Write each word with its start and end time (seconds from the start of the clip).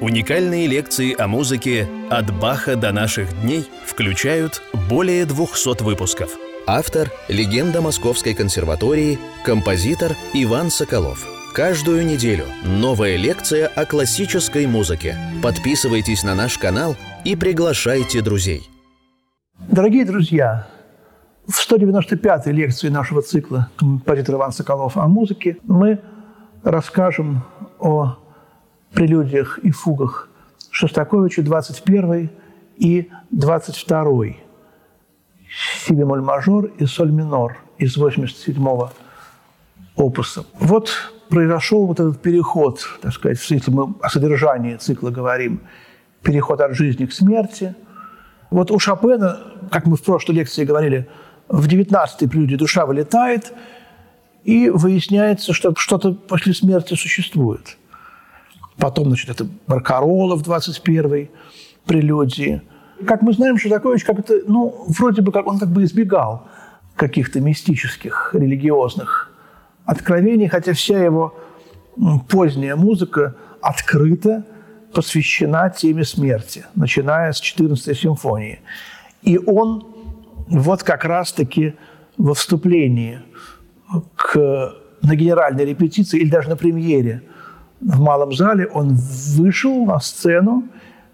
Уникальные 0.00 0.66
лекции 0.66 1.14
о 1.20 1.28
музыке 1.28 1.86
«От 2.08 2.34
Баха 2.40 2.74
до 2.74 2.90
наших 2.90 3.38
дней» 3.42 3.68
включают 3.84 4.62
более 4.88 5.26
200 5.26 5.82
выпусков. 5.82 6.30
Автор– 6.66 7.10
легенда 7.28 7.82
Московской 7.82 8.32
консерватории, 8.32 9.18
композитор 9.44 10.12
Иван 10.32 10.70
Соколов. 10.70 11.26
Каждую 11.52 12.06
неделю 12.06 12.46
новая 12.64 13.16
лекция 13.16 13.66
о 13.66 13.84
классической 13.84 14.66
музыке. 14.66 15.18
Подписывайтесь 15.42 16.22
на 16.22 16.34
наш 16.34 16.56
канал 16.56 16.96
и 17.26 17.36
приглашайте 17.36 18.22
друзей. 18.22 18.62
Дорогие 19.68 20.06
друзья, 20.06 20.66
в 21.46 21.58
195-й 21.60 22.52
лекции 22.52 22.88
нашего 22.88 23.20
цикла 23.20 23.68
«Композитор 23.76 24.36
Иван 24.36 24.52
Соколов 24.52 24.96
о 24.96 25.06
музыке» 25.08 25.58
мы 25.64 26.00
расскажем 26.62 27.44
о 27.78 28.16
прелюдиях 28.92 29.58
и 29.62 29.70
фугах 29.70 30.28
Шостаковича 30.70 31.42
21 31.42 32.30
и 32.76 33.10
22 33.30 34.04
си 35.84 35.94
бемоль 35.94 36.20
мажор 36.20 36.66
и 36.78 36.86
соль 36.86 37.10
минор 37.10 37.58
из 37.78 37.96
87-го 37.96 38.90
опуса. 39.96 40.44
Вот 40.58 40.90
произошел 41.28 41.86
вот 41.86 42.00
этот 42.00 42.20
переход, 42.22 42.80
так 43.02 43.12
сказать, 43.12 43.38
если 43.50 43.70
мы 43.70 43.94
о 44.00 44.08
содержании 44.08 44.76
цикла 44.76 45.10
говорим, 45.10 45.60
переход 46.22 46.60
от 46.60 46.74
жизни 46.74 47.06
к 47.06 47.12
смерти. 47.12 47.74
Вот 48.50 48.70
у 48.70 48.78
Шопена, 48.78 49.40
как 49.70 49.86
мы 49.86 49.96
в 49.96 50.02
прошлой 50.02 50.36
лекции 50.36 50.64
говорили, 50.64 51.08
в 51.48 51.66
19-й 51.66 52.28
прелюдии 52.28 52.56
душа 52.56 52.86
вылетает, 52.86 53.52
и 54.44 54.70
выясняется, 54.70 55.52
что 55.52 55.74
что-то 55.76 56.12
после 56.14 56.54
смерти 56.54 56.94
существует– 56.94 57.76
Потом, 58.80 59.08
значит, 59.08 59.28
это 59.28 59.46
Баркарола 59.66 60.36
в 60.36 60.42
21-й 60.42 61.30
прелюдии. 61.84 62.62
Как 63.06 63.20
мы 63.20 63.34
знаем, 63.34 63.58
Шостакович 63.58 64.04
как 64.04 64.18
это, 64.18 64.40
ну, 64.46 64.86
вроде 64.88 65.20
бы 65.22 65.32
как 65.32 65.46
он 65.46 65.58
как 65.58 65.68
бы 65.68 65.84
избегал 65.84 66.48
каких-то 66.96 67.40
мистических, 67.40 68.30
религиозных 68.32 69.30
откровений, 69.84 70.48
хотя 70.48 70.72
вся 70.72 71.02
его 71.02 71.34
поздняя 72.28 72.74
музыка 72.74 73.36
открыто 73.60 74.44
посвящена 74.94 75.70
теме 75.70 76.04
смерти, 76.04 76.64
начиная 76.74 77.32
с 77.32 77.40
14-й 77.42 77.94
симфонии. 77.94 78.60
И 79.22 79.38
он 79.38 79.86
вот 80.48 80.82
как 80.82 81.04
раз-таки 81.04 81.74
во 82.16 82.34
вступлении 82.34 83.20
к, 84.16 84.74
на 85.02 85.16
генеральной 85.16 85.66
репетиции 85.66 86.18
или 86.18 86.30
даже 86.30 86.48
на 86.48 86.56
премьере– 86.56 87.22
в 87.80 88.00
малом 88.00 88.32
зале, 88.32 88.66
он 88.66 88.94
вышел 88.94 89.84
на 89.84 90.00
сцену 90.00 90.68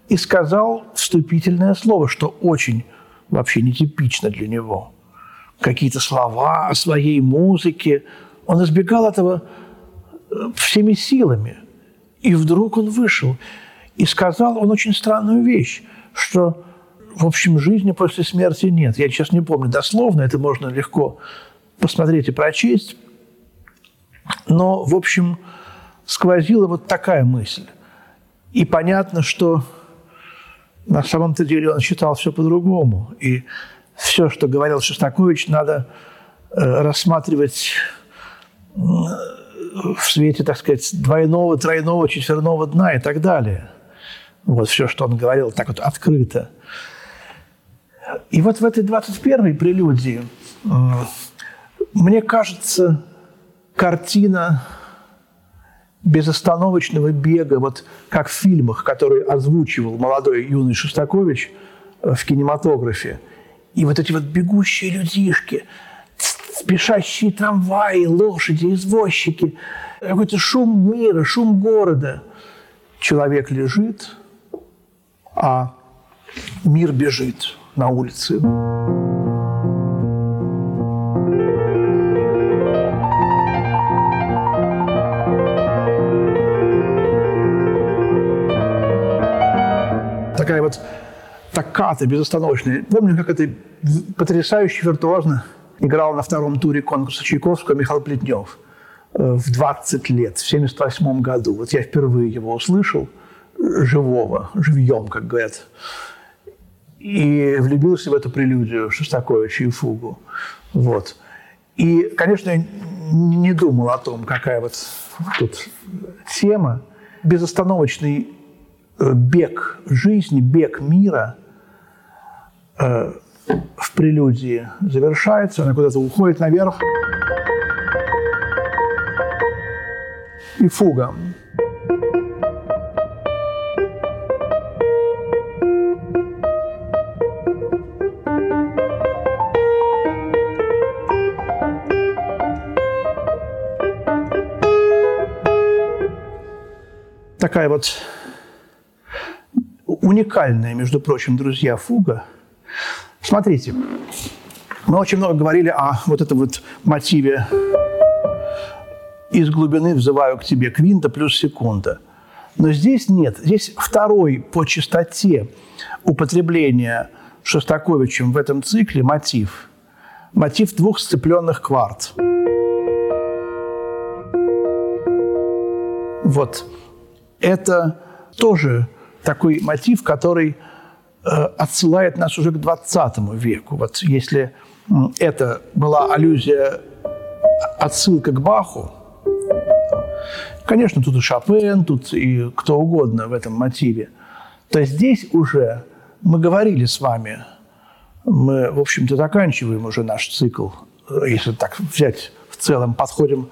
и 0.09 0.17
сказал 0.17 0.85
вступительное 0.93 1.73
слово, 1.73 2.07
что 2.07 2.37
очень 2.41 2.83
вообще 3.29 3.61
нетипично 3.61 4.29
для 4.29 4.47
него. 4.47 4.93
Какие-то 5.59 5.99
слова 5.99 6.67
о 6.67 6.75
своей 6.75 7.19
музыке. 7.21 8.03
Он 8.45 8.63
избегал 8.63 9.09
этого 9.09 9.43
э, 10.29 10.35
всеми 10.55 10.93
силами. 10.93 11.57
И 12.21 12.35
вдруг 12.35 12.77
он 12.77 12.89
вышел 12.89 13.37
и 13.95 14.05
сказал 14.05 14.57
он 14.57 14.71
очень 14.71 14.93
странную 14.93 15.43
вещь, 15.43 15.83
что, 16.13 16.63
в 17.15 17.25
общем, 17.25 17.59
жизни 17.59 17.91
после 17.91 18.23
смерти 18.23 18.67
нет. 18.67 18.97
Я 18.97 19.09
сейчас 19.09 19.31
не 19.31 19.41
помню 19.41 19.69
дословно, 19.69 20.21
это 20.21 20.37
можно 20.37 20.67
легко 20.67 21.17
посмотреть 21.79 22.27
и 22.27 22.31
прочесть. 22.31 22.95
Но, 24.47 24.83
в 24.83 24.95
общем, 24.95 25.39
сквозила 26.07 26.65
вот 26.65 26.87
такая 26.87 27.23
мысль. 27.23 27.67
И 28.53 28.65
понятно, 28.65 29.21
что 29.21 29.63
на 30.87 31.03
самом-то 31.03 31.45
деле 31.45 31.71
он 31.71 31.79
считал 31.79 32.15
все 32.15 32.31
по-другому. 32.31 33.13
И 33.19 33.43
все, 33.95 34.29
что 34.29 34.47
говорил 34.47 34.79
Шостакович, 34.79 35.49
надо 35.49 35.89
э, 36.49 36.61
рассматривать 36.61 37.73
э, 38.75 38.79
в 38.79 39.99
свете, 39.99 40.43
так 40.43 40.57
сказать, 40.57 40.89
двойного, 40.93 41.57
тройного, 41.57 42.07
четверного 42.07 42.65
дна 42.67 42.93
и 42.93 42.99
так 42.99 43.19
далее. 43.21 43.69
Вот 44.45 44.69
все, 44.69 44.87
что 44.87 45.05
он 45.05 45.17
говорил, 45.17 45.51
так 45.51 45.67
вот 45.67 45.79
открыто. 45.79 46.49
И 48.31 48.41
вот 48.41 48.61
в 48.61 48.65
этой 48.65 48.81
21-й 48.81 49.53
прелюдии, 49.55 50.21
мне 51.93 52.21
кажется, 52.21 53.03
картина 53.75 54.63
безостановочного 56.07 57.11
бега, 57.11 57.59
вот 57.59 57.83
как 58.09 58.29
в 58.29 58.31
фильмах, 58.31 58.83
которые 58.83 59.25
озвучивал 59.25 59.97
молодой 59.97 60.45
юный 60.45 60.73
Шостакович 60.73 61.51
э, 62.01 62.13
в 62.13 62.25
кинематографе. 62.25 63.19
И 63.75 63.85
вот 63.85 63.99
эти 63.99 64.11
вот 64.13 64.23
бегущие 64.23 64.91
людишки, 64.91 65.65
спешащие 66.17 67.31
трамваи, 67.31 68.05
лошади, 68.05 68.73
извозчики, 68.73 69.55
какой-то 69.99 70.37
шум 70.37 70.91
мира, 70.91 71.23
шум 71.23 71.59
города. 71.59 72.23
Человек 72.99 73.51
лежит, 73.51 74.15
а 75.35 75.75
мир 76.63 76.91
бежит 76.93 77.57
на 77.75 77.89
улице. 77.89 78.39
Такая 90.47 90.61
вот 90.61 90.79
токката 91.51 92.05
безостановочная. 92.05 92.85
Помню, 92.89 93.17
как 93.17 93.29
это 93.29 93.49
потрясающе 94.15 94.85
виртуозно 94.85 95.43
играл 95.79 96.13
на 96.13 96.21
втором 96.21 96.57
туре 96.57 96.81
конкурса 96.81 97.21
Чайковского 97.23 97.75
Михаил 97.75 97.99
Плетнев 97.99 98.57
э, 99.13 99.33
в 99.33 99.51
20 99.51 100.09
лет, 100.09 100.37
в 100.37 100.47
78 100.47 101.21
году. 101.21 101.53
Вот 101.53 101.73
я 101.73 101.81
впервые 101.81 102.29
его 102.29 102.55
услышал, 102.55 103.09
живого, 103.59 104.49
живьем, 104.55 105.07
как 105.07 105.27
говорят. 105.27 105.67
И 106.99 107.57
влюбился 107.59 108.09
в 108.09 108.13
эту 108.13 108.29
прелюдию 108.29 108.89
Шостаковича 108.89 109.65
и 109.65 109.69
Фугу. 109.69 110.19
Вот. 110.73 111.17
И, 111.75 112.03
конечно, 112.15 112.51
я 112.51 112.63
не 113.11 113.53
думал 113.53 113.89
о 113.89 113.97
том, 113.97 114.23
какая 114.23 114.61
вот 114.61 114.73
тут 115.37 115.67
тема. 116.33 116.81
Безостановочный 117.23 118.36
бег 118.99 119.79
жизни, 119.85 120.41
бег 120.41 120.79
мира 120.81 121.37
э, 122.79 123.13
в 123.77 123.93
прелюдии 123.93 124.67
завершается, 124.81 125.63
она 125.63 125.73
куда-то 125.73 125.99
уходит 125.99 126.39
наверх. 126.39 126.79
И 130.59 130.67
фуга. 130.67 131.13
Такая 147.39 147.69
вот 147.69 147.85
уникальная, 150.07 150.73
между 150.73 150.99
прочим, 150.99 151.35
друзья, 151.35 151.75
фуга. 151.75 152.23
Смотрите, 153.21 153.73
мы 154.85 154.99
очень 154.99 155.17
много 155.17 155.35
говорили 155.35 155.67
о 155.67 155.99
вот 156.05 156.21
этом 156.21 156.37
вот 156.37 156.61
мотиве 156.83 157.45
«из 159.31 159.49
глубины 159.49 159.93
взываю 159.95 160.37
к 160.37 160.45
тебе 160.45 160.71
квинта 160.71 161.09
плюс 161.09 161.37
секунда». 161.37 161.99
Но 162.55 162.71
здесь 162.71 163.09
нет. 163.09 163.37
Здесь 163.37 163.73
второй 163.77 164.39
по 164.39 164.65
частоте 164.65 165.49
употребления 166.03 167.11
Шостаковичем 167.43 168.31
в 168.31 168.37
этом 168.37 168.63
цикле 168.63 169.03
мотив. 169.03 169.69
Мотив 170.33 170.75
двух 170.75 170.99
сцепленных 170.99 171.61
кварт. 171.61 172.13
Вот. 176.23 176.65
Это 177.39 177.99
тоже 178.37 178.87
такой 179.27 179.59
мотив, 179.61 180.03
который 180.03 180.55
э, 181.25 181.29
отсылает 181.57 182.17
нас 182.17 182.37
уже 182.37 182.51
к 182.51 182.57
20 182.57 183.17
веку. 183.33 183.75
Вот 183.75 183.97
если 183.97 184.53
это 185.19 185.61
была 185.73 186.13
аллюзия, 186.13 186.79
отсылка 187.77 188.31
к 188.31 188.41
Баху, 188.41 188.89
конечно, 190.65 191.03
тут 191.03 191.17
и 191.17 191.19
Шопен, 191.19 191.83
тут 191.83 192.13
и 192.13 192.49
кто 192.55 192.79
угодно 192.79 193.27
в 193.27 193.33
этом 193.33 193.51
мотиве, 193.51 194.11
то 194.69 194.81
здесь 194.85 195.27
уже 195.33 195.83
мы 196.21 196.39
говорили 196.39 196.85
с 196.85 197.01
вами, 197.01 197.43
мы, 198.23 198.71
в 198.71 198.79
общем-то, 198.79 199.17
заканчиваем 199.17 199.85
уже 199.85 200.03
наш 200.03 200.29
цикл, 200.29 200.69
если 201.27 201.51
так 201.51 201.77
взять 201.81 202.31
в 202.49 202.55
целом, 202.55 202.93
подходим 202.93 203.49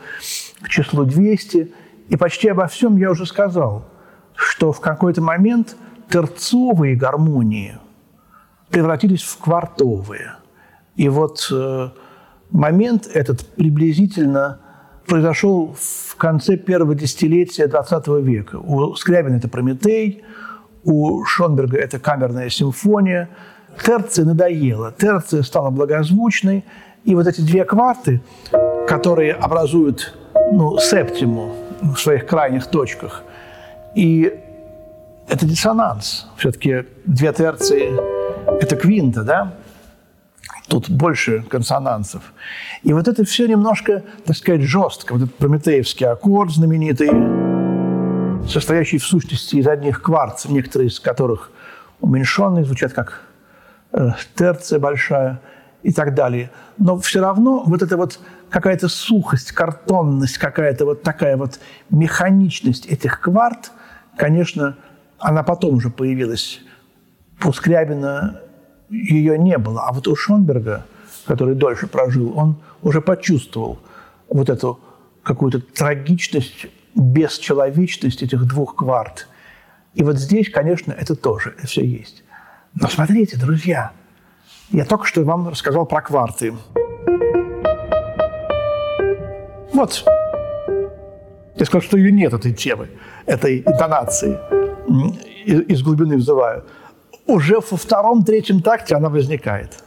к 0.61 0.69
числу 0.69 1.03
200, 1.03 1.73
и 2.07 2.15
почти 2.15 2.47
обо 2.47 2.67
всем 2.67 2.95
я 2.95 3.11
уже 3.11 3.25
сказал– 3.25 3.83
что 4.35 4.71
в 4.71 4.79
какой-то 4.79 5.21
момент 5.21 5.75
терцовые 6.09 6.95
гармонии 6.95 7.77
превратились 8.69 9.23
в 9.23 9.37
квартовые. 9.39 10.35
И 10.95 11.09
вот 11.09 11.47
э, 11.51 11.89
момент 12.51 13.07
этот 13.13 13.45
приблизительно 13.55 14.59
произошел 15.05 15.75
в 15.77 16.15
конце 16.15 16.57
первого 16.57 16.95
десятилетия 16.95 17.67
XX 17.67 18.21
века. 18.21 18.57
У 18.57 18.95
Скрябина 18.95 19.35
это 19.35 19.47
«Прометей», 19.47 20.23
у 20.83 21.23
Шонберга 21.25 21.77
это 21.77 21.99
«Камерная 21.99 22.49
симфония». 22.49 23.29
Терция 23.83 24.23
надоела, 24.23 24.93
терция 24.97 25.43
стала 25.43 25.69
благозвучной, 25.69 26.63
и 27.03 27.13
вот 27.13 27.27
эти 27.27 27.41
две 27.41 27.65
кварты, 27.65 28.21
которые 28.87 29.33
образуют 29.33 30.17
ну, 30.51 30.77
септиму 30.77 31.53
в 31.81 31.97
своих 31.97 32.25
крайних 32.25 32.67
точках, 32.67 33.23
и 33.95 34.33
это 35.27 35.45
диссонанс. 35.45 36.27
Все-таки 36.37 36.85
две 37.05 37.33
терции– 37.33 37.91
это 38.61 38.75
квинта, 38.75 39.23
да? 39.23 39.53
Тут 40.67 40.89
больше 40.89 41.43
консонансов. 41.43 42.33
И 42.83 42.93
вот 42.93 43.07
это 43.07 43.23
все 43.23 43.47
немножко, 43.47 44.03
так 44.25 44.35
сказать, 44.35 44.61
жестко. 44.61 45.13
Вот 45.13 45.23
этот 45.23 45.35
прометеевский 45.35 46.07
аккорд 46.07 46.51
знаменитый, 46.51 47.09
состоящий 48.47 48.97
в 48.97 49.03
сущности 49.03 49.55
из 49.55 49.67
одних 49.67 50.01
кварцев, 50.01 50.51
некоторые 50.51 50.89
из 50.89 50.99
которых 50.99 51.51
уменьшенные, 52.01 52.65
звучат 52.65 52.93
как 52.93 53.21
э, 53.93 54.09
терция 54.35 54.79
большая 54.79 55.39
и 55.85 55.91
так 55.93 56.15
далее. 56.15 56.49
Но 56.79 56.97
все 56.97 57.21
равно 57.21 57.61
вот 57.63 57.83
эта 57.83 57.95
вот 57.95 58.19
какая-то 58.49 58.87
сухость, 58.87 59.51
картонность, 59.51 60.39
какая-то 60.39 60.83
вот 60.85 61.03
такая 61.03 61.37
вот 61.37 61.59
механичность 61.91 62.87
этих 62.87 63.21
кварт, 63.21 63.71
конечно, 64.17 64.77
она 65.19 65.43
потом 65.43 65.75
уже 65.75 65.91
появилась. 65.91 66.59
У 67.43 67.53
Скрябина 67.53 68.41
ее 68.89 69.37
не 69.37 69.59
было. 69.59 69.83
А 69.83 69.93
вот 69.93 70.07
у 70.07 70.15
Шонберга, 70.15 70.87
который 71.27 71.53
дольше 71.53 71.85
прожил, 71.85 72.35
он 72.35 72.55
уже 72.81 72.99
почувствовал 72.99 73.77
вот 74.27 74.49
эту 74.49 74.79
какую-то 75.21 75.59
трагичность, 75.59 76.65
бесчеловечность 76.95 78.23
этих 78.23 78.43
двух 78.47 78.75
кварт. 78.75 79.27
И 79.93 80.01
вот 80.01 80.17
здесь, 80.17 80.49
конечно, 80.49 80.93
это 80.93 81.15
тоже 81.15 81.53
все 81.63 81.85
есть. 81.85 82.23
Но 82.73 82.87
смотрите, 82.87 83.37
друзья, 83.37 83.91
я 84.71 84.85
только 84.85 85.05
что 85.05 85.23
вам 85.23 85.49
рассказал 85.49 85.85
про 85.85 86.01
кварты. 86.01 86.53
Вот. 89.73 90.05
Я 91.55 91.65
сказал, 91.65 91.81
что 91.81 91.97
ее 91.97 92.11
нет, 92.11 92.33
этой 92.33 92.53
темы, 92.53 92.89
этой 93.25 93.59
интонации. 93.59 94.37
Из 95.45 95.83
глубины 95.83 96.17
взываю 96.17 96.63
уже 97.27 97.59
во 97.59 97.77
втором-третьем 97.77 98.61
такте 98.61 98.95
она 98.95 99.09
возникает. 99.09 99.83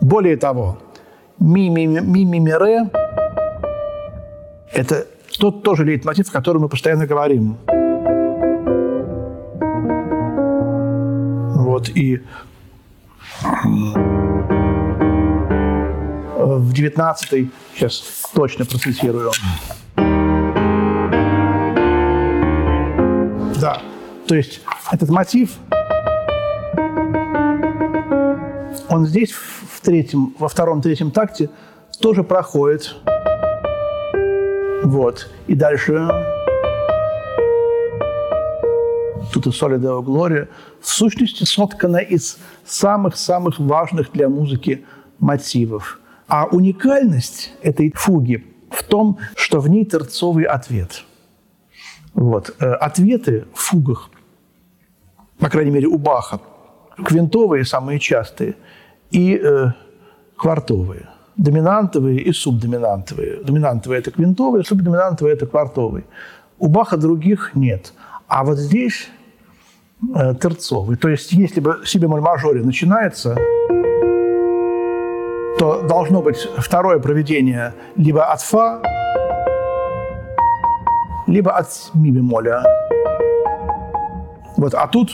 Более 0.00 0.36
того, 0.36 0.78
ми-ми-ми-ми-ре– 1.38 2.90
это 4.72 5.06
тот 5.38 5.62
тоже 5.62 5.84
лейтмотив, 5.84 6.28
о 6.28 6.32
котором 6.32 6.62
мы 6.62 6.68
постоянно 6.68 7.06
говорим. 7.06 7.56
Вот, 11.82 11.96
и 11.96 12.22
в 16.38 16.72
19 16.72 17.50
сейчас 17.74 18.30
точно 18.32 18.64
процитирую. 18.64 19.32
Да, 23.60 23.82
то 24.28 24.34
есть 24.36 24.60
этот 24.92 25.08
мотив, 25.08 25.56
он 28.88 29.06
здесь 29.06 29.32
в 29.32 29.80
третьем, 29.80 30.34
во 30.38 30.46
втором-третьем 30.48 31.10
такте 31.10 31.50
тоже 32.00 32.22
проходит. 32.22 32.94
Вот. 34.84 35.28
И 35.48 35.54
дальше 35.54 36.08
тут 39.32 39.46
и 39.46 39.78
Део 39.78 40.02
Глория, 40.02 40.48
в 40.80 40.88
сущности 40.88 41.44
соткана 41.44 41.98
из 41.98 42.38
самых-самых 42.64 43.58
важных 43.58 44.12
для 44.12 44.28
музыки 44.28 44.84
мотивов. 45.18 46.00
А 46.28 46.46
уникальность 46.46 47.52
этой 47.62 47.92
фуги 47.94 48.46
в 48.70 48.82
том, 48.82 49.18
что 49.34 49.60
в 49.60 49.68
ней 49.68 49.84
терцовый 49.84 50.44
ответ. 50.44 51.04
Вот. 52.14 52.54
Э, 52.58 52.72
ответы 52.74 53.44
в 53.54 53.60
фугах 53.60 54.10
по 55.42 55.50
крайней 55.50 55.72
мере, 55.72 55.88
у 55.88 55.98
Баха, 55.98 56.38
квинтовые 57.04 57.64
самые 57.64 57.98
частые 57.98 58.54
и 59.10 59.34
э, 59.34 59.72
квартовые. 60.36 61.08
Доминантовые 61.36 62.20
и 62.20 62.32
субдоминантовые. 62.32 63.42
Доминантовые– 63.42 63.98
это 64.00 64.12
квинтовые, 64.12 64.64
субдоминантовые– 64.64 65.34
это 65.34 65.46
квартовые. 65.46 66.04
У 66.60 66.68
Баха 66.68 66.96
других 66.96 67.56
нет. 67.56 67.92
А 68.28 68.44
вот 68.44 68.56
здесь 68.56 69.08
терцовый. 70.40 70.96
То 70.96 71.08
есть, 71.08 71.32
если 71.32 71.60
бы 71.60 71.82
си 71.84 71.98
бемоль 71.98 72.20
мажоре 72.20 72.62
начинается, 72.62 73.36
то 75.58 75.82
должно 75.82 76.22
быть 76.22 76.48
второе 76.58 76.98
проведение 76.98 77.74
либо 77.96 78.24
от 78.24 78.40
фа, 78.40 78.82
либо 81.26 81.52
от 81.52 81.68
ми 81.94 82.10
бемоля. 82.10 82.64
Вот, 84.56 84.74
а 84.74 84.86
тут 84.86 85.10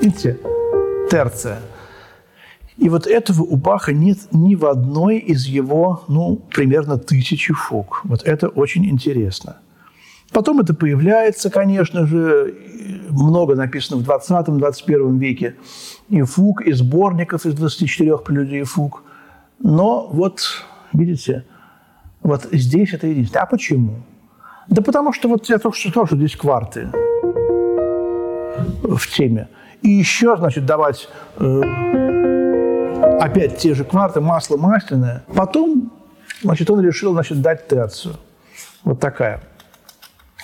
Видите? 0.00 0.38
Терция. 1.10 1.60
И 2.76 2.88
вот 2.88 3.06
этого 3.06 3.42
у 3.42 3.56
Баха 3.56 3.92
нет 3.92 4.18
ни 4.32 4.54
в 4.54 4.64
одной 4.64 5.18
из 5.18 5.46
его, 5.46 6.04
ну, 6.08 6.36
примерно 6.54 6.96
тысячи 6.96 7.52
фуг. 7.52 8.00
Вот 8.04 8.22
это 8.22 8.48
очень 8.48 8.86
интересно. 8.86 9.58
Потом 10.32 10.60
это 10.60 10.74
появляется, 10.74 11.50
конечно 11.50 12.06
же, 12.06 12.54
много 13.10 13.56
написано 13.56 14.00
в 14.00 14.08
20-21 14.08 15.18
веке 15.18 15.56
и 16.08 16.22
фуг, 16.22 16.62
и 16.62 16.72
сборников 16.72 17.46
из 17.46 17.54
24 17.54 18.18
прелюдий 18.18 18.62
фуг. 18.62 19.02
Но 19.58 20.06
вот, 20.06 20.40
видите, 20.92 21.44
вот 22.22 22.46
здесь 22.52 22.92
это 22.92 23.08
единственное. 23.08 23.42
А 23.42 23.46
почему? 23.46 24.02
Да 24.68 24.82
потому 24.82 25.12
что 25.12 25.28
вот 25.28 25.48
я 25.48 25.58
только 25.58 25.76
что 25.76 25.90
сказал, 25.90 26.06
что 26.06 26.16
здесь 26.16 26.36
кварты 26.36 26.88
в 28.82 29.06
теме. 29.08 29.48
И 29.82 29.90
еще, 29.90 30.36
значит, 30.36 30.64
давать 30.64 31.08
э, 31.38 31.60
опять 33.20 33.58
те 33.58 33.74
же 33.74 33.84
кварты, 33.84 34.20
масло 34.20 34.56
масляное. 34.56 35.24
Потом, 35.34 35.92
значит, 36.42 36.70
он 36.70 36.80
решил, 36.82 37.12
значит, 37.14 37.40
дать 37.40 37.66
терцию. 37.66 38.14
Вот 38.84 39.00
такая 39.00 39.42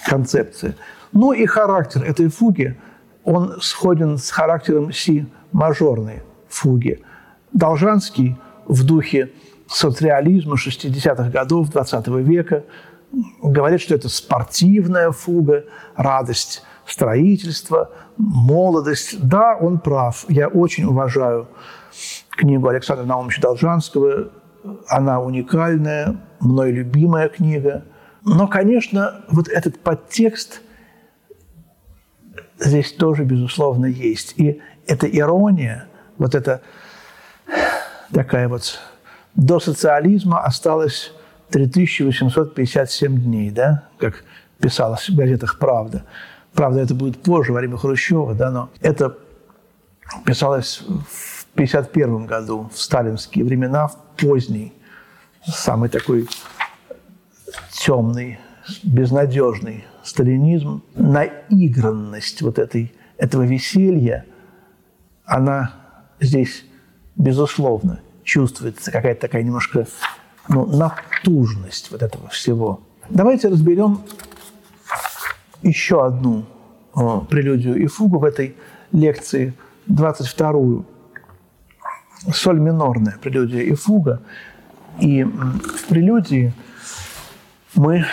концепция. 0.07 0.75
Ну 1.13 1.33
и 1.33 1.47
характер 1.47 2.03
этой 2.03 2.29
фуги, 2.29 2.77
он 3.25 3.61
сходен 3.61 4.19
с 4.19 4.31
характером 4.31 4.93
си 4.93 5.27
мажорной 5.53 6.23
фуги. 6.49 7.03
Должанский 7.53 8.37
в 8.67 8.85
духе 8.85 9.31
соцреализма 9.69 10.57
60-х 10.57 11.31
годов 11.31 11.71
20 11.71 12.07
века 12.09 12.65
говорит, 13.43 13.81
что 13.81 13.95
это 13.95 14.09
спортивная 14.09 15.11
фуга, 15.11 15.65
радость 15.97 16.63
строительства, 16.87 17.91
молодость. 18.17 19.19
Да, 19.21 19.57
он 19.57 19.79
прав. 19.79 20.25
Я 20.29 20.49
очень 20.49 20.85
уважаю 20.85 21.49
книгу 22.31 22.69
Александра 22.69 23.05
Наумовича 23.05 23.43
Должанского. 23.43 24.31
Она 24.89 25.21
уникальная, 25.21 26.17
мной 26.41 26.73
любимая 26.73 27.29
книга. 27.29 27.85
Но, 28.27 28.49
конечно, 28.49 29.25
вот 29.29 29.47
этот 29.47 29.79
подтекст 29.79 30.61
здесь 32.59 32.93
тоже, 32.93 33.23
безусловно, 33.23 33.87
есть. 33.87 34.35
И 34.37 34.61
эта 34.89 35.07
ирония, 35.07 35.87
вот 36.19 36.35
эта 36.35 36.61
такая 38.13 38.49
вот 38.49 38.81
до 39.37 39.61
социализма 39.61 40.43
осталось 40.43 41.13
3857 41.51 43.17
дней, 43.17 43.51
да, 43.53 43.85
как 43.99 44.25
писалось 44.59 45.09
в 45.09 45.15
газетах 45.15 45.61
«Правда». 45.61 46.05
Правда, 46.53 46.81
это 46.81 46.95
будет 46.95 47.23
позже, 47.23 47.53
во 47.53 47.61
время 47.61 47.77
Хрущева, 47.77 48.35
да, 48.35 48.51
но 48.51 48.71
это 48.81 49.17
писалось 50.25 50.79
в 50.79 51.47
1951 51.55 52.27
году, 52.27 52.71
в 52.75 52.79
сталинские 52.81 53.45
времена, 53.45 53.87
в 53.87 53.97
поздний, 54.17 54.73
самый 55.47 55.89
такой 55.91 56.27
темный, 57.87 58.41
безнадежный 58.83 59.85
сталинизм, 60.03 60.83
наигранность 60.97 62.43
вот 62.43 62.59
этой, 62.59 62.93
этого 63.17 63.45
веселья, 63.45 64.27
она 65.25 65.73
здесь, 66.21 66.65
безусловно, 67.15 68.01
чувствуется 68.25 68.91
какая-то 68.91 69.21
такая 69.21 69.45
немножко 69.45 69.87
ну, 70.49 70.67
натужность 70.67 71.93
вот 71.93 72.03
этого 72.03 72.29
всего. 72.29 72.81
Давайте 73.09 73.49
разберем 73.49 74.01
еще 75.63 76.05
одну 76.05 76.45
э, 76.97 77.21
прелюдию 77.31 77.77
и 77.77 77.87
фугу 77.87 78.19
в 78.19 78.25
этой 78.25 78.57
лекции, 78.91 79.55
22-ю. 79.89 80.85
Соль 82.33 82.59
минорная, 82.59 83.17
прелюдия 83.23 83.63
и 83.63 83.75
фуга. 83.75 84.23
И 84.99 85.23
в 85.23 85.85
прелюдии 85.89 86.53
мы 87.77 88.05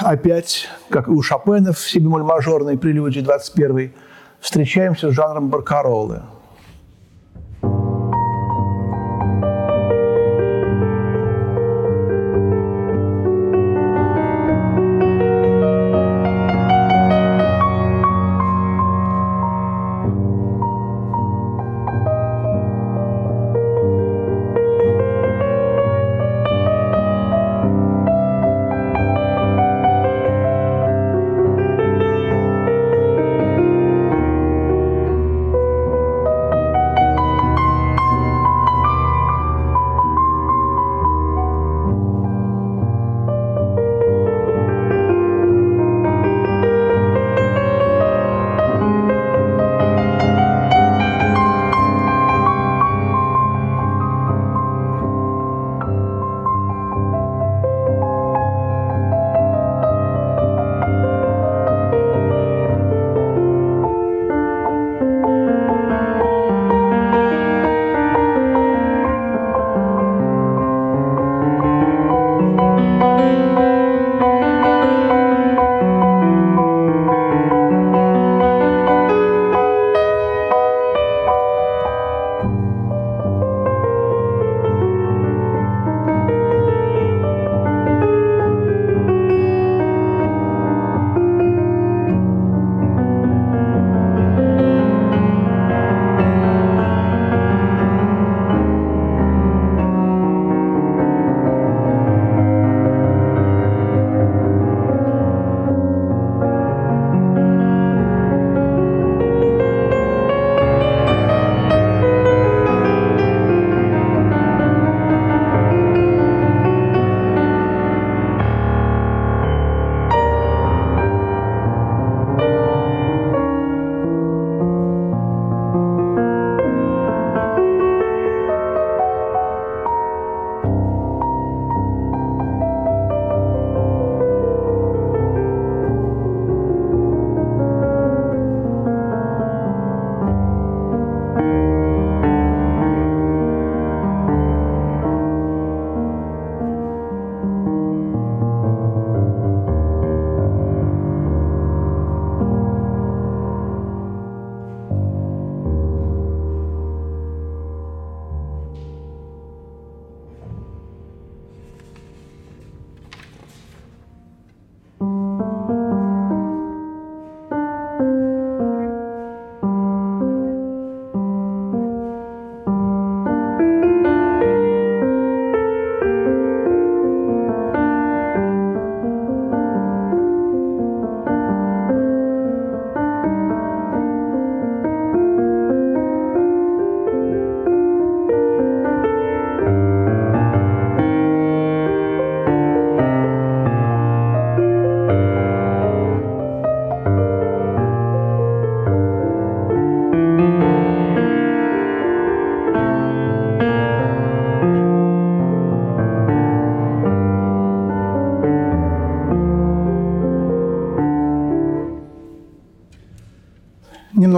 опять, 0.00 0.68
как 0.88 1.08
и 1.08 1.10
у 1.10 1.22
Шопена 1.22 1.72
в 1.72 1.78
си 1.78 1.98
бемоль 1.98 2.22
мажорной 2.22 2.76
прелюдии 2.78 3.20
21 3.20 3.92
встречаемся 4.40 5.10
с 5.10 5.14
жанром 5.14 5.48
баркаролы– 5.48 6.22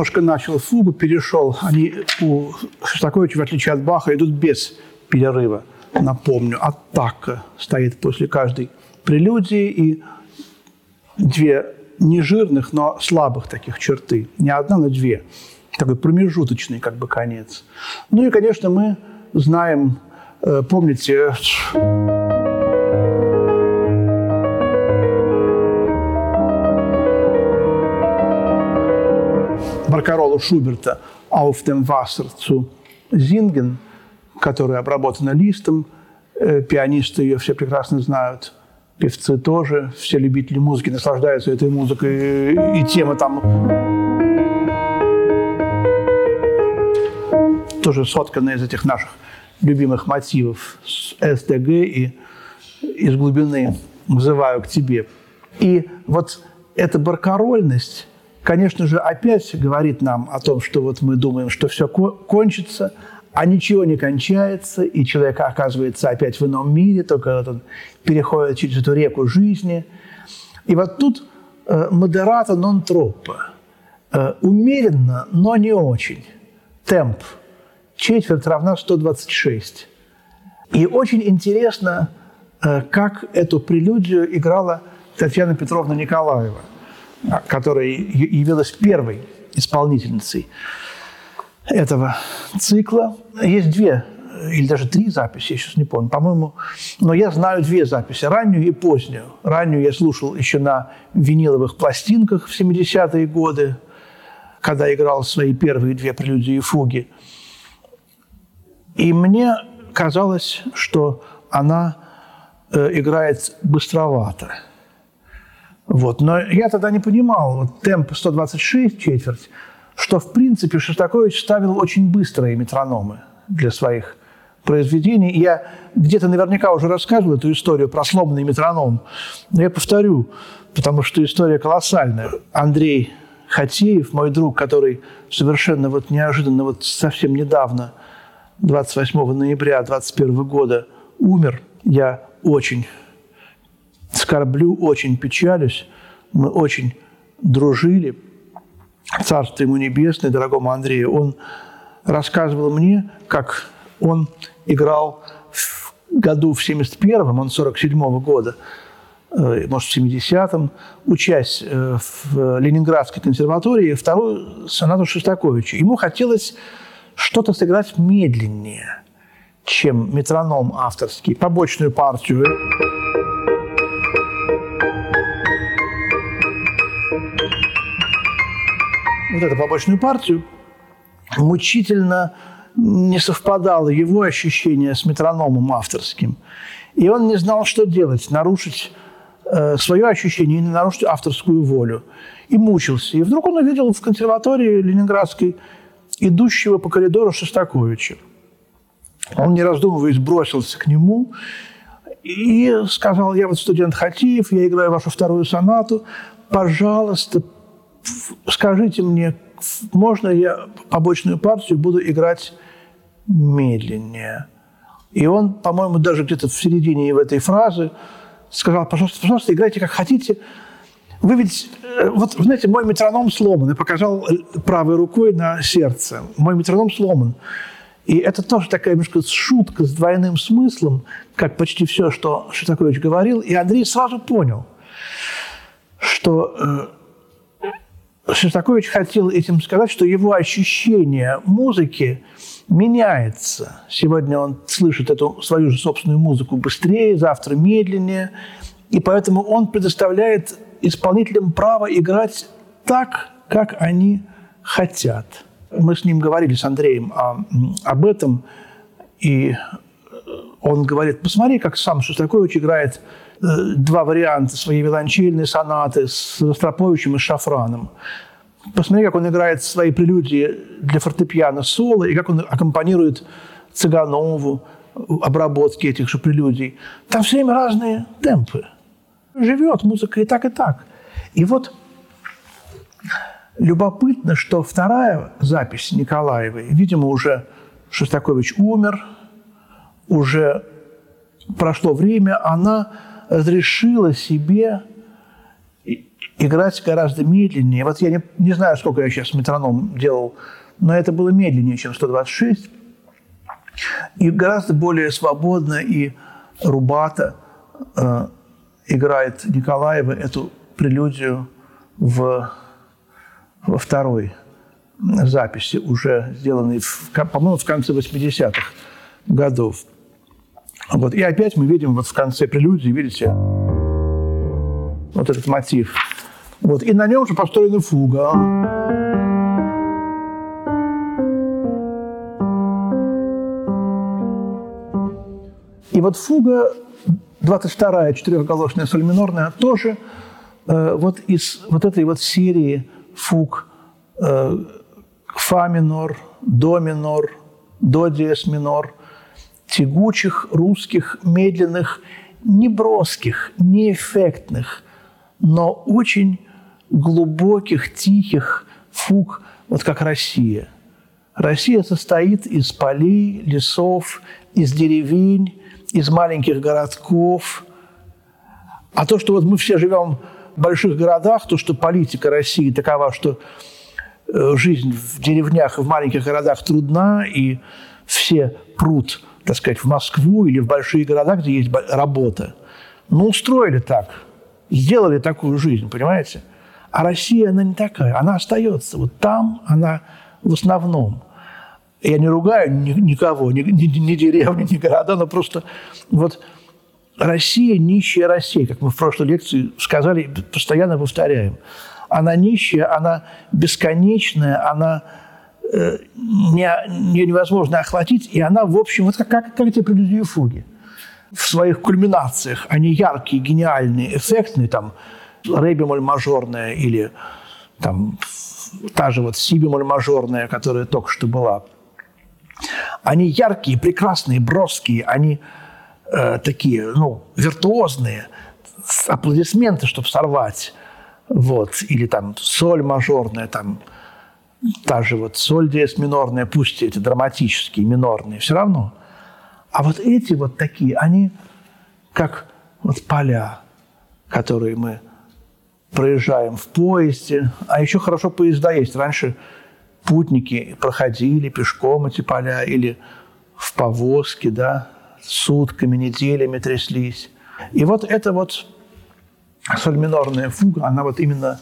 немножко 0.08 0.20
начал 0.20 0.58
фугу, 0.58 0.92
перешел. 0.92 1.56
Они 1.60 1.94
у 2.20 2.52
Шостаковича, 2.84 3.38
в 3.38 3.42
отличие 3.42 3.74
от 3.74 3.82
Баха, 3.82 4.14
идут 4.14 4.30
без 4.30 4.74
перерыва. 5.08 5.62
Напомню, 5.94 6.58
атака 6.60 7.42
стоит 7.58 8.00
после 8.00 8.26
каждой 8.28 8.70
прелюдии 9.04 9.68
и 9.68 10.02
две 11.16 11.74
нежирных, 11.98 12.72
но 12.72 12.98
слабых 13.00 13.48
таких 13.48 13.78
черты. 13.78 14.28
Не 14.38 14.50
одна, 14.50 14.78
но 14.78 14.88
две. 14.88 15.22
Такой 15.78 15.96
промежуточный 15.96 16.80
как 16.80 16.94
бы 16.94 17.08
конец. 17.08 17.64
Ну 18.10 18.26
и, 18.26 18.30
конечно, 18.30 18.70
мы 18.70 18.96
знаем, 19.34 19.98
э, 20.42 20.62
помните, 20.68 21.34
Баркаролу 29.88 30.38
Шуберта 30.38 31.00
«Auf 31.30 31.62
dem 31.62 31.88
Wasser 31.88 32.26
zu 32.36 32.68
Singen», 33.10 33.78
которая 34.40 34.78
обработана 34.78 35.30
листом. 35.30 35.86
Э, 36.34 36.62
пианисты 36.62 37.22
ее 37.22 37.38
все 37.38 37.54
прекрасно 37.54 38.00
знают, 38.00 38.52
певцы 38.98 39.38
тоже, 39.38 39.92
все 39.96 40.18
любители 40.18 40.58
музыки 40.58 40.90
наслаждаются 40.90 41.50
этой 41.50 41.70
музыкой. 41.70 42.80
И 42.80 42.84
тема 42.84 43.16
там 43.16 43.40
тоже 47.82 48.04
соткана 48.04 48.50
из 48.50 48.62
этих 48.62 48.84
наших 48.84 49.08
любимых 49.62 50.06
мотивов 50.06 50.78
с 50.84 51.16
СДГ 51.20 51.68
и 51.68 52.18
из 52.82 53.16
глубины 53.16 53.76
«Взываю 54.06 54.62
к 54.62 54.68
тебе». 54.68 55.06
И 55.58 55.88
вот 56.06 56.40
эта 56.76 56.98
баркарольность 56.98 58.06
конечно 58.48 58.86
же, 58.86 58.96
опять 58.96 59.54
говорит 59.60 60.00
нам 60.00 60.30
о 60.32 60.40
том, 60.40 60.62
что 60.62 60.80
вот 60.80 61.02
мы 61.02 61.16
думаем, 61.16 61.50
что 61.50 61.68
все 61.68 61.86
кончится, 61.86 62.94
а 63.34 63.44
ничего 63.44 63.84
не 63.84 63.98
кончается, 63.98 64.84
и 64.84 65.04
человек 65.04 65.38
оказывается 65.40 66.08
опять 66.08 66.40
в 66.40 66.46
ином 66.46 66.72
мире, 66.72 67.02
только 67.02 67.44
он 67.46 67.60
переходит 68.04 68.56
через 68.56 68.78
эту 68.78 68.94
реку 68.94 69.26
жизни. 69.26 69.84
И 70.64 70.74
вот 70.74 70.96
тут 70.96 71.24
э, 71.66 71.88
модерата 71.90 72.56
нон 72.56 72.80
троппо. 72.80 73.50
Э, 74.12 74.32
умеренно, 74.40 75.28
но 75.30 75.56
не 75.56 75.74
очень. 75.74 76.24
Темп. 76.86 77.18
Четверть 77.96 78.46
равна 78.46 78.78
126. 78.78 79.88
И 80.72 80.86
очень 80.86 81.22
интересно, 81.22 82.08
э, 82.62 82.80
как 82.80 83.26
эту 83.34 83.60
прелюдию 83.60 84.34
играла 84.34 84.80
Татьяна 85.18 85.54
Петровна 85.54 85.94
Николаева, 85.94 86.62
которая 87.46 87.86
явилась 87.86 88.70
первой 88.70 89.22
исполнительницей 89.54 90.48
этого 91.64 92.16
цикла. 92.58 93.16
Есть 93.42 93.70
две 93.70 94.04
или 94.52 94.66
даже 94.66 94.88
три 94.88 95.08
записи, 95.10 95.52
я 95.52 95.58
сейчас 95.58 95.76
не 95.76 95.84
помню, 95.84 96.08
по-моему, 96.10 96.54
но 97.00 97.14
я 97.14 97.30
знаю 97.30 97.62
две 97.62 97.84
записи, 97.84 98.24
раннюю 98.24 98.66
и 98.66 98.70
позднюю. 98.70 99.32
Раннюю 99.42 99.82
я 99.82 99.92
слушал 99.92 100.34
еще 100.34 100.58
на 100.58 100.92
виниловых 101.14 101.76
пластинках 101.76 102.46
в 102.46 102.60
70-е 102.60 103.26
годы, 103.26 103.76
когда 104.60 104.92
играл 104.92 105.24
свои 105.24 105.54
первые 105.54 105.94
две 105.94 106.12
прелюдии 106.12 106.54
и 106.54 106.60
фуги. 106.60 107.10
И 108.94 109.12
мне 109.12 109.54
казалось, 109.92 110.62
что 110.74 111.24
она 111.50 111.96
э, 112.70 112.90
играет 112.92 113.56
быстровато. 113.62 114.50
Вот. 115.88 116.20
Но 116.20 116.38
я 116.40 116.68
тогда 116.68 116.90
не 116.90 117.00
понимал, 117.00 117.56
вот 117.56 117.80
темп 117.80 118.14
126 118.14 119.00
четверть, 119.00 119.50
что, 119.96 120.20
в 120.20 120.32
принципе, 120.32 120.78
Шостакович 120.78 121.40
ставил 121.40 121.78
очень 121.78 122.10
быстрые 122.12 122.56
метрономы 122.56 123.20
для 123.48 123.70
своих 123.70 124.16
произведений. 124.64 125.32
Я 125.32 125.62
где-то 125.94 126.28
наверняка 126.28 126.72
уже 126.72 126.88
рассказывал 126.88 127.36
эту 127.36 127.50
историю 127.50 127.88
про 127.88 128.04
сломанный 128.04 128.44
метроном, 128.44 129.00
но 129.50 129.62
я 129.62 129.70
повторю, 129.70 130.28
потому 130.74 131.02
что 131.02 131.24
история 131.24 131.58
колоссальная. 131.58 132.30
Андрей 132.52 133.12
Хатеев, 133.48 134.12
мой 134.12 134.30
друг, 134.30 134.58
который 134.58 135.00
совершенно 135.30 135.88
вот 135.88 136.10
неожиданно, 136.10 136.64
вот 136.64 136.84
совсем 136.84 137.34
недавно, 137.34 137.94
28 138.58 139.32
ноября 139.32 139.82
2021 139.82 140.44
года, 140.44 140.86
умер. 141.18 141.62
Я 141.84 142.24
очень 142.42 142.86
скорблю, 144.12 144.74
очень 144.76 145.16
печалюсь. 145.16 145.86
Мы 146.32 146.48
очень 146.48 146.94
дружили– 147.42 148.18
Царство 149.24 149.62
ему 149.62 149.76
небесное, 149.76 150.30
дорогому 150.30 150.70
Андрею, 150.70 151.12
он 151.12 151.36
рассказывал 152.04 152.70
мне, 152.70 153.10
как 153.26 153.70
он 154.00 154.28
играл 154.66 155.22
в 155.50 155.94
году 156.10 156.52
в 156.52 156.60
71-м, 156.60 157.38
он 157.38 157.48
47-го 157.48 158.20
года, 158.20 158.56
э, 159.30 159.66
может, 159.66 159.90
в 159.90 159.96
70-м, 159.96 160.70
учась 161.06 161.64
э, 161.66 161.96
в 161.98 162.58
Ленинградской 162.60 163.22
консерватории, 163.22 163.94
вторую 163.94 164.68
сонату 164.68 165.06
Шостаковича. 165.06 165.78
Ему 165.78 165.96
хотелось 165.96 166.54
что-то 167.14 167.54
сыграть 167.54 167.96
медленнее, 167.96 169.02
чем 169.64 170.14
метроном 170.14 170.74
авторский, 170.76 171.34
побочную 171.34 171.92
партию. 171.92 172.44
Вот 179.32 179.42
эту 179.42 179.56
побочную 179.56 179.98
партию, 179.98 180.44
мучительно 181.36 182.34
не 182.76 183.18
совпадало 183.18 183.88
его 183.88 184.22
ощущение 184.22 184.94
с 184.94 185.04
метрономом 185.04 185.72
авторским. 185.72 186.36
И 186.94 187.08
он 187.08 187.26
не 187.26 187.36
знал, 187.36 187.64
что 187.64 187.86
делать, 187.86 188.30
нарушить 188.30 188.92
э, 189.44 189.76
свое 189.76 190.06
ощущение 190.08 190.58
или 190.58 190.66
нарушить 190.66 191.04
авторскую 191.04 191.62
волю. 191.62 192.04
И 192.48 192.56
мучился. 192.56 193.18
И 193.18 193.22
вдруг 193.22 193.46
он 193.46 193.58
увидел 193.58 193.92
в 193.92 194.00
консерватории 194.00 194.80
ленинградской 194.80 195.56
идущего 196.18 196.78
по 196.78 196.88
коридору 196.88 197.32
Шостаковича. 197.32 198.16
Он, 199.36 199.54
не 199.54 199.62
раздумываясь, 199.62 200.18
бросился 200.18 200.78
к 200.78 200.86
нему 200.86 201.32
и 202.22 202.72
сказал, 202.88 203.34
я 203.34 203.46
вот 203.48 203.58
студент 203.58 203.94
Хатиев, 203.94 204.52
я 204.52 204.66
играю 204.66 204.90
вашу 204.90 205.10
вторую 205.10 205.44
сонату, 205.44 206.04
пожалуйста, 206.50 207.42
скажите 208.46 209.02
мне, 209.02 209.36
можно 209.92 210.28
я 210.28 210.68
побочную 210.88 211.38
партию 211.38 211.78
буду 211.78 212.00
играть 212.02 212.54
медленнее? 213.26 214.46
И 215.12 215.26
он, 215.26 215.54
по-моему, 215.54 215.98
даже 215.98 216.24
где-то 216.24 216.48
в 216.48 216.52
середине 216.52 217.10
этой 217.10 217.38
фразы 217.38 217.90
сказал, 218.50 218.86
пожалуйста, 218.86 219.20
пожалуйста, 219.20 219.52
играйте 219.52 219.80
как 219.80 219.90
хотите. 219.90 220.38
Вы 221.20 221.36
ведь, 221.36 221.70
э, 221.82 222.08
вот, 222.10 222.34
знаете, 222.34 222.68
мой 222.68 222.84
метроном 222.84 223.30
сломан. 223.30 223.70
И 223.70 223.74
показал 223.74 224.26
правой 224.64 224.96
рукой 224.96 225.32
на 225.32 225.62
сердце. 225.62 226.22
Мой 226.36 226.54
метроном 226.54 226.90
сломан. 226.90 227.34
И 228.06 228.18
это 228.18 228.42
тоже 228.42 228.68
такая 228.68 228.94
немножко 228.94 229.20
шутка 229.22 229.84
с 229.84 229.92
двойным 229.92 230.36
смыслом, 230.36 231.04
как 231.34 231.56
почти 231.56 231.84
все, 231.84 232.10
что 232.10 232.48
Шостакович 232.52 233.00
говорил. 233.00 233.40
И 233.40 233.54
Андрей 233.54 233.84
сразу 233.84 234.18
понял, 234.18 234.64
что 236.20 236.90
э, 238.26 238.32
Шостакович 238.34 238.88
хотел 238.88 239.30
этим 239.30 239.62
сказать, 239.62 239.90
что 239.90 240.04
его 240.04 240.32
ощущение 240.32 241.40
музыки 241.44 242.24
меняется. 242.68 243.82
Сегодня 243.88 244.38
он 244.38 244.60
слышит 244.66 245.10
эту 245.10 245.40
свою 245.42 245.70
же 245.70 245.78
собственную 245.78 246.18
музыку 246.18 246.56
быстрее, 246.56 247.16
завтра 247.16 247.54
медленнее. 247.54 248.32
И 248.90 249.00
поэтому 249.00 249.42
он 249.42 249.68
предоставляет 249.68 250.58
исполнителям 250.80 251.52
право 251.52 251.86
играть 251.86 252.48
так, 252.84 253.30
как 253.48 253.76
они 253.80 254.22
хотят. 254.62 255.44
Мы 255.70 255.94
с 255.94 256.04
ним 256.04 256.18
говорили, 256.18 256.54
с 256.54 256.64
Андреем, 256.64 257.12
о, 257.14 257.44
об 257.84 258.04
этом. 258.04 258.42
И 259.20 259.54
он 260.60 260.82
говорит, 260.82 261.20
посмотри, 261.20 261.58
как 261.58 261.76
сам 261.76 262.00
Шостакович 262.00 262.56
играет 262.56 263.00
Э, 263.40 263.74
два 263.76 264.04
варианта 264.04 264.56
своей 264.56 264.82
виолончельной 264.82 265.46
сонаты 265.46 266.08
с 266.08 266.40
Ростроповичем 266.40 267.14
и 267.14 267.18
Шафраном. 267.18 267.90
Посмотри, 268.74 269.04
как 269.04 269.14
он 269.14 269.28
играет 269.28 269.62
свои 269.62 269.92
прелюдии 269.92 270.58
для 270.80 270.98
фортепиано 270.98 271.62
соло, 271.62 272.04
и 272.04 272.14
как 272.14 272.28
он 272.28 272.40
аккомпанирует 272.40 273.24
Цыганову, 273.72 274.64
обработки 274.94 275.86
этих 275.86 276.08
же 276.08 276.18
прелюдий. 276.18 276.76
Там 277.08 277.22
все 277.22 277.36
время 277.36 277.54
разные 277.54 278.06
темпы. 278.20 278.66
Живет 279.36 279.84
музыка 279.84 280.20
и 280.20 280.24
так, 280.24 280.44
и 280.44 280.48
так. 280.48 280.84
И 281.34 281.44
вот 281.44 281.72
любопытно, 283.58 284.34
что 284.34 284.64
вторая 284.64 285.32
запись 285.38 285.92
Николаевой, 285.92 286.66
видимо, 286.70 287.06
уже 287.06 287.46
Шостакович 287.90 288.54
умер, 288.58 289.04
уже 290.08 290.64
прошло 291.56 291.94
время, 291.94 292.44
она 292.44 292.92
разрешила 293.28 294.12
себе 294.12 294.82
играть 296.38 296.82
гораздо 296.84 297.24
медленнее. 297.24 297.84
Вот 297.84 298.00
я 298.00 298.10
не, 298.10 298.22
не 298.38 298.52
знаю, 298.52 298.76
сколько 298.76 299.02
я 299.02 299.10
сейчас 299.10 299.34
метроном 299.34 299.96
делал, 299.98 300.34
но 300.80 300.96
это 300.96 301.12
было 301.12 301.30
медленнее, 301.30 301.76
чем 301.76 301.94
126. 301.94 302.70
И 304.16 304.30
гораздо 304.30 304.74
более 304.74 305.10
свободно 305.10 305.74
и 305.74 306.12
рубато 306.62 307.36
э, 307.96 308.28
играет 308.86 309.44
Николаева 309.44 310.12
эту 310.12 310.50
прелюдию 310.76 311.48
в, 311.96 312.50
во 313.66 313.78
второй 313.78 314.32
записи, 315.00 315.76
уже 315.76 316.34
сделанной, 316.38 316.80
по-моему, 317.12 317.56
в 317.56 317.64
конце 317.64 317.92
80-х 317.92 318.72
годов. 319.26 319.84
Вот. 320.90 321.14
И 321.14 321.22
опять 321.22 321.56
мы 321.56 321.66
видим 321.66 321.94
вот 321.94 322.06
в 322.06 322.12
конце 322.14 322.46
прелюдии, 322.46 322.88
видите, 322.88 323.30
вот 325.14 325.28
этот 325.28 325.46
мотив. 325.46 325.94
Вот. 326.60 326.82
И 326.82 326.92
на 326.92 327.06
нем 327.06 327.26
же 327.26 327.34
построена 327.34 327.80
фуга. 327.80 328.32
И 335.92 336.00
вот 336.00 336.16
фуга 336.16 336.72
22-я 337.42 338.12
четырехголосная 338.12 338.86
соль 338.86 339.02
минорная 339.02 339.52
тоже 339.58 339.98
э, 340.66 340.94
вот 340.94 341.18
из 341.20 341.64
вот 341.68 341.84
этой 341.84 342.04
вот 342.04 342.20
серии 342.20 342.88
фуг 343.14 343.66
э, 344.20 344.58
фа 345.26 345.68
минор, 345.68 346.16
до 346.40 346.78
минор, 346.78 347.32
до 347.80 348.08
диез 348.08 348.46
минор– 348.46 348.94
тягучих, 349.68 350.48
русских, 350.50 351.18
медленных, 351.22 352.00
не 352.44 352.68
броских, 352.68 353.52
не 353.58 353.92
эффектных, 353.92 354.82
но 355.38 355.72
очень 355.72 356.40
глубоких, 356.90 357.94
тихих 357.94 358.66
фуг, 358.90 359.42
вот 359.68 359.84
как 359.84 360.00
Россия. 360.00 360.68
Россия 361.34 361.82
состоит 361.82 362.46
из 362.46 362.72
полей, 362.72 363.42
лесов, 363.44 364.22
из 364.54 364.72
деревень, 364.72 365.62
из 365.92 366.08
маленьких 366.10 366.60
городков. 366.60 367.64
А 368.94 369.06
то, 369.06 369.18
что 369.18 369.34
вот 369.34 369.44
мы 369.44 369.56
все 369.56 369.78
живем 369.78 370.18
в 370.56 370.60
больших 370.60 370.96
городах, 370.96 371.46
то, 371.46 371.56
что 371.56 371.74
политика 371.74 372.30
России 372.30 372.72
такова, 372.72 373.12
что 373.12 373.38
э, 374.26 374.56
жизнь 374.56 374.90
в 374.90 375.20
деревнях 375.20 375.78
и 375.78 375.82
в 375.82 375.86
маленьких 375.86 376.24
городах 376.24 376.64
трудна, 376.64 377.24
и 377.24 377.58
все 378.04 378.56
прут, 378.76 379.22
так 379.44 379.56
сказать, 379.56 379.78
в 379.78 379.84
Москву 379.84 380.46
или 380.46 380.58
в 380.58 380.66
большие 380.66 381.04
города, 381.04 381.36
где 381.36 381.52
есть 381.52 381.70
работа. 381.90 382.54
Ну, 383.08 383.28
устроили 383.28 383.78
так, 383.78 384.10
сделали 384.70 385.18
такую 385.18 385.58
жизнь, 385.58 385.88
понимаете? 385.88 386.42
А 386.90 387.02
Россия, 387.02 387.50
она 387.50 387.62
не 387.62 387.74
такая, 387.74 388.18
она 388.18 388.36
остается. 388.36 388.98
Вот 388.98 389.16
там 389.18 389.62
она 389.66 390.02
в 390.42 390.52
основном. 390.52 391.22
Я 392.00 392.18
не 392.18 392.28
ругаю 392.28 392.70
никого, 392.70 393.50
ни, 393.50 393.62
ни, 393.62 393.98
ни 393.98 394.14
деревни, 394.14 394.66
ни 394.70 394.76
города, 394.76 395.16
но 395.16 395.26
просто 395.26 395.64
вот 396.10 396.40
Россия– 397.18 397.78
нищая 397.78 398.28
Россия, 398.28 398.66
как 398.66 398.80
мы 398.80 398.90
в 398.90 398.96
прошлой 398.96 399.26
лекции 399.26 399.72
сказали, 399.78 400.30
постоянно 400.52 400.96
повторяем. 400.96 401.56
Она 402.08 402.36
нищая, 402.36 402.94
она 402.96 403.24
бесконечная, 403.52 404.70
она 404.70 405.02
не, 405.72 406.70
не, 406.88 407.26
невозможно 407.26 407.80
охватить, 407.80 408.28
и 408.32 408.40
она, 408.40 408.64
в 408.64 408.76
общем, 408.76 409.04
вот 409.04 409.16
как, 409.16 409.28
как, 409.28 409.54
как 409.54 409.66
эти 409.66 409.82
прелюдии 409.82 410.22
фуги. 410.22 410.64
В 411.32 411.42
своих 411.42 411.82
кульминациях 411.82 412.66
они 412.70 412.90
яркие, 412.92 413.42
гениальные, 413.42 414.16
эффектные, 414.16 414.68
там, 414.68 414.92
ре 415.46 415.74
бемоль 415.74 416.00
мажорная 416.00 416.72
или 416.72 417.12
там 417.80 418.18
та 418.94 419.10
же 419.10 419.22
вот 419.22 419.36
си 419.36 419.58
бемоль 419.58 419.84
мажорная, 419.84 420.48
которая 420.48 420.86
только 420.86 421.10
что 421.10 421.26
была– 421.26 421.64
они 423.02 423.26
яркие, 423.26 423.78
прекрасные, 423.78 424.40
броские, 424.40 425.04
они 425.04 425.40
э, 426.06 426.38
такие, 426.38 426.92
ну, 426.92 427.24
виртуозные, 427.36 428.28
аплодисменты, 429.06 429.86
чтобы 429.86 430.08
сорвать. 430.08 430.74
Вот. 431.28 431.82
Или 431.88 432.06
там 432.06 432.34
соль 432.38 432.82
мажорная, 432.82 433.46
там 433.46 433.80
та 434.84 435.02
же 435.02 435.16
вот 435.16 435.36
соль 435.36 435.70
диез 435.70 435.98
минорная, 435.98 436.46
пусть 436.46 436.82
эти 436.82 436.98
драматические, 436.98 437.86
минорные, 437.86 438.40
все 438.40 438.54
равно. 438.54 438.94
А 439.70 439.82
вот 439.82 440.00
эти 440.00 440.34
вот 440.34 440.56
такие, 440.56 440.96
они 440.96 441.30
как 442.12 442.46
вот 442.82 443.02
поля, 443.06 443.60
которые 444.28 444.76
мы 444.76 445.00
проезжаем 445.92 446.56
в 446.56 446.66
поезде. 446.66 447.50
А 447.66 447.80
еще 447.80 447.98
хорошо 447.98 448.30
поезда 448.30 448.72
есть. 448.72 448.96
Раньше 448.96 449.36
путники 450.04 450.76
проходили 450.80 451.48
пешком 451.48 452.06
эти 452.06 452.20
поля 452.20 452.62
или 452.62 452.98
в 453.56 453.74
повозке, 453.74 454.50
да, 454.50 454.88
сутками, 455.22 455.96
неделями 455.96 456.58
тряслись. 456.58 457.30
И 457.72 457.84
вот 457.84 458.04
эта 458.04 458.32
вот 458.32 458.66
соль 459.76 459.96
минорная 459.96 460.50
фуга, 460.50 460.86
она 460.86 461.02
вот 461.02 461.20
именно, 461.20 461.60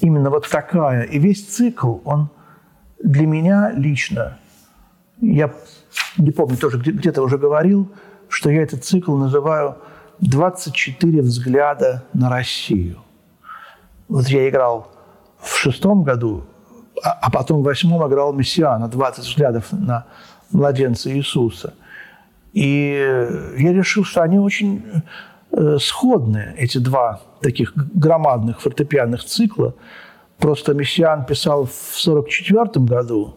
именно 0.00 0.30
вот 0.30 0.48
такая. 0.48 1.02
И 1.04 1.18
весь 1.18 1.46
цикл, 1.46 1.98
он 2.04 2.30
для 3.02 3.26
меня 3.26 3.72
лично, 3.72 4.38
я 5.20 5.52
не 6.16 6.30
помню, 6.30 6.56
тоже 6.56 6.78
где-то 6.78 7.22
уже 7.22 7.38
говорил, 7.38 7.90
что 8.28 8.50
я 8.50 8.62
этот 8.62 8.84
цикл 8.84 9.16
называю 9.16 9.76
«24 10.20 11.20
взгляда 11.20 12.04
на 12.12 12.28
Россию». 12.28 12.98
Вот 14.08 14.28
я 14.28 14.48
играл 14.48 14.92
в 15.38 15.56
шестом 15.56 16.02
году 16.02 16.44
а, 17.02 17.18
а 17.22 17.30
потом 17.30 17.60
в 17.60 17.64
восьмом 17.64 18.06
играл 18.08 18.32
Мессиана, 18.32 18.88
20 18.88 19.24
взглядов 19.24 19.72
на 19.72 20.06
младенца 20.50 21.10
Иисуса. 21.10 21.74
И 22.52 23.28
я 23.56 23.72
решил, 23.72 24.04
что 24.04 24.22
они 24.22 24.38
очень 24.38 24.84
сходны, 25.78 26.54
эти 26.56 26.78
два 26.78 27.22
таких 27.40 27.72
громадных 27.74 28.60
фортепианных 28.60 29.24
цикла. 29.24 29.74
Просто 30.38 30.74
Мессиан 30.74 31.24
писал 31.24 31.66
в 31.66 32.02
1944 32.04 32.84
году 32.84 33.36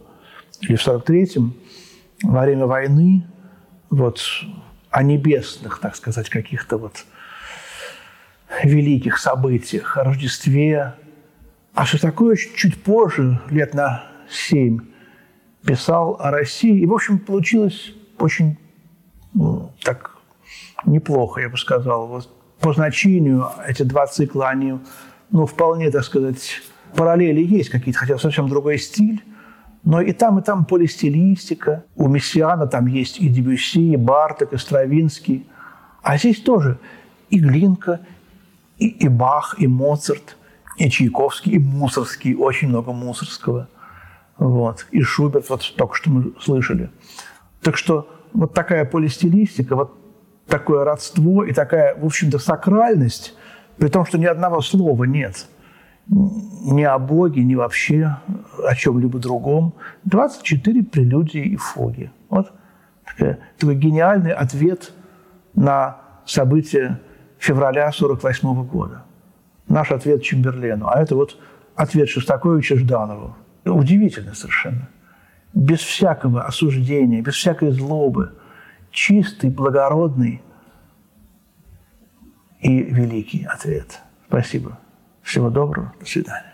или 0.61 0.75
в 0.75 0.87
1943 0.87 1.53
во 2.23 2.41
время 2.41 2.65
войны 2.65 3.27
вот, 3.89 4.21
о 4.89 5.03
небесных, 5.03 5.79
так 5.79 5.95
сказать, 5.95 6.29
каких-то 6.29 6.77
вот 6.77 7.05
великих 8.63 9.17
событиях, 9.17 9.97
о 9.97 10.03
Рождестве, 10.03 10.95
а 11.73 11.85
что 11.85 11.99
такое 11.99 12.35
чуть 12.35 12.81
позже, 12.81 13.39
лет 13.49 13.73
на 13.73 14.03
семь, 14.29 14.79
писал 15.65 16.17
о 16.19 16.31
России. 16.31 16.79
И, 16.79 16.85
в 16.85 16.93
общем, 16.93 17.17
получилось 17.17 17.93
очень 18.19 18.57
ну, 19.33 19.71
так 19.81 20.12
неплохо, 20.85 21.41
я 21.41 21.49
бы 21.49 21.57
сказал. 21.57 22.07
Вот 22.07 22.29
по 22.59 22.73
значению 22.73 23.47
эти 23.67 23.83
два 23.83 24.07
цикла, 24.07 24.49
они, 24.49 24.79
ну, 25.31 25.45
вполне, 25.45 25.91
так 25.91 26.03
сказать, 26.03 26.61
параллели 26.95 27.41
есть 27.41 27.69
какие-то, 27.69 27.99
хотя 27.99 28.17
совсем 28.17 28.47
другой 28.47 28.77
стиль. 28.77 29.23
Но 29.83 29.99
и 29.99 30.13
там, 30.13 30.39
и 30.39 30.41
там 30.41 30.63
полистилистика. 30.65 31.83
У 31.95 32.07
Мессиана 32.07 32.67
там 32.67 32.85
есть 32.85 33.19
и 33.19 33.27
Дебюсси, 33.27 33.93
и 33.93 33.97
Барток, 33.97 34.53
и 34.53 34.57
Стравинский. 34.57 35.45
А 36.01 36.17
здесь 36.17 36.41
тоже 36.41 36.79
и 37.29 37.39
Глинка, 37.39 37.99
и, 38.77 38.87
и 38.87 39.07
Бах, 39.07 39.55
и 39.59 39.67
Моцарт– 39.67 40.37
и 40.77 40.89
Чайковский, 40.89 41.53
и 41.53 41.59
Мусорский, 41.59 42.35
очень 42.35 42.69
много 42.69 42.91
Мусорского. 42.91 43.69
Вот. 44.37 44.87
И 44.91 45.01
Шуберт, 45.01 45.49
вот 45.49 45.73
только 45.77 45.95
что 45.95 46.09
мы 46.09 46.33
слышали. 46.41 46.89
Так 47.61 47.77
что 47.77 48.09
вот 48.33 48.53
такая 48.53 48.85
полистилистика, 48.85 49.75
вот 49.75 50.02
такое 50.47 50.83
родство 50.83 51.43
и 51.43 51.53
такая, 51.53 51.95
в 51.95 52.05
общем-то, 52.05 52.39
сакральность, 52.39 53.35
при 53.77 53.87
том, 53.87 54.05
что 54.05 54.17
ни 54.17 54.25
одного 54.25 54.61
слова 54.61 55.03
нет 55.05 55.47
ни 56.07 56.83
о 56.83 56.99
Боге, 56.99 57.43
ни 57.43 57.55
вообще 57.55 58.17
о 58.63 58.75
чем-либо 58.75 59.19
другом. 59.19 59.73
24 60.05 60.83
прелюдии 60.83 61.43
и 61.43 61.55
фоги. 61.55 62.11
Вот 62.29 62.51
такой 63.57 63.75
гениальный 63.75 64.31
ответ 64.31 64.91
на 65.55 65.97
события 66.25 66.99
февраля 67.37 67.87
1948 67.87 68.65
года 68.65 69.03
наш 69.67 69.91
ответ 69.91 70.23
Чемберлену, 70.23 70.87
а 70.87 71.01
это 71.01 71.15
вот 71.15 71.37
ответ 71.75 72.09
Шостаковича 72.09 72.75
Жданову. 72.77 73.35
Удивительно 73.65 74.33
совершенно. 74.33 74.89
Без 75.53 75.79
всякого 75.79 76.43
осуждения, 76.43 77.21
без 77.21 77.35
всякой 77.35 77.71
злобы. 77.71 78.33
Чистый, 78.93 79.49
благородный 79.49 80.41
и 82.61 82.83
великий 82.83 83.43
ответ. 83.43 83.99
Спасибо. 84.27 84.79
Всего 85.23 85.49
доброго. 85.49 85.93
До 85.99 86.05
свидания. 86.05 86.52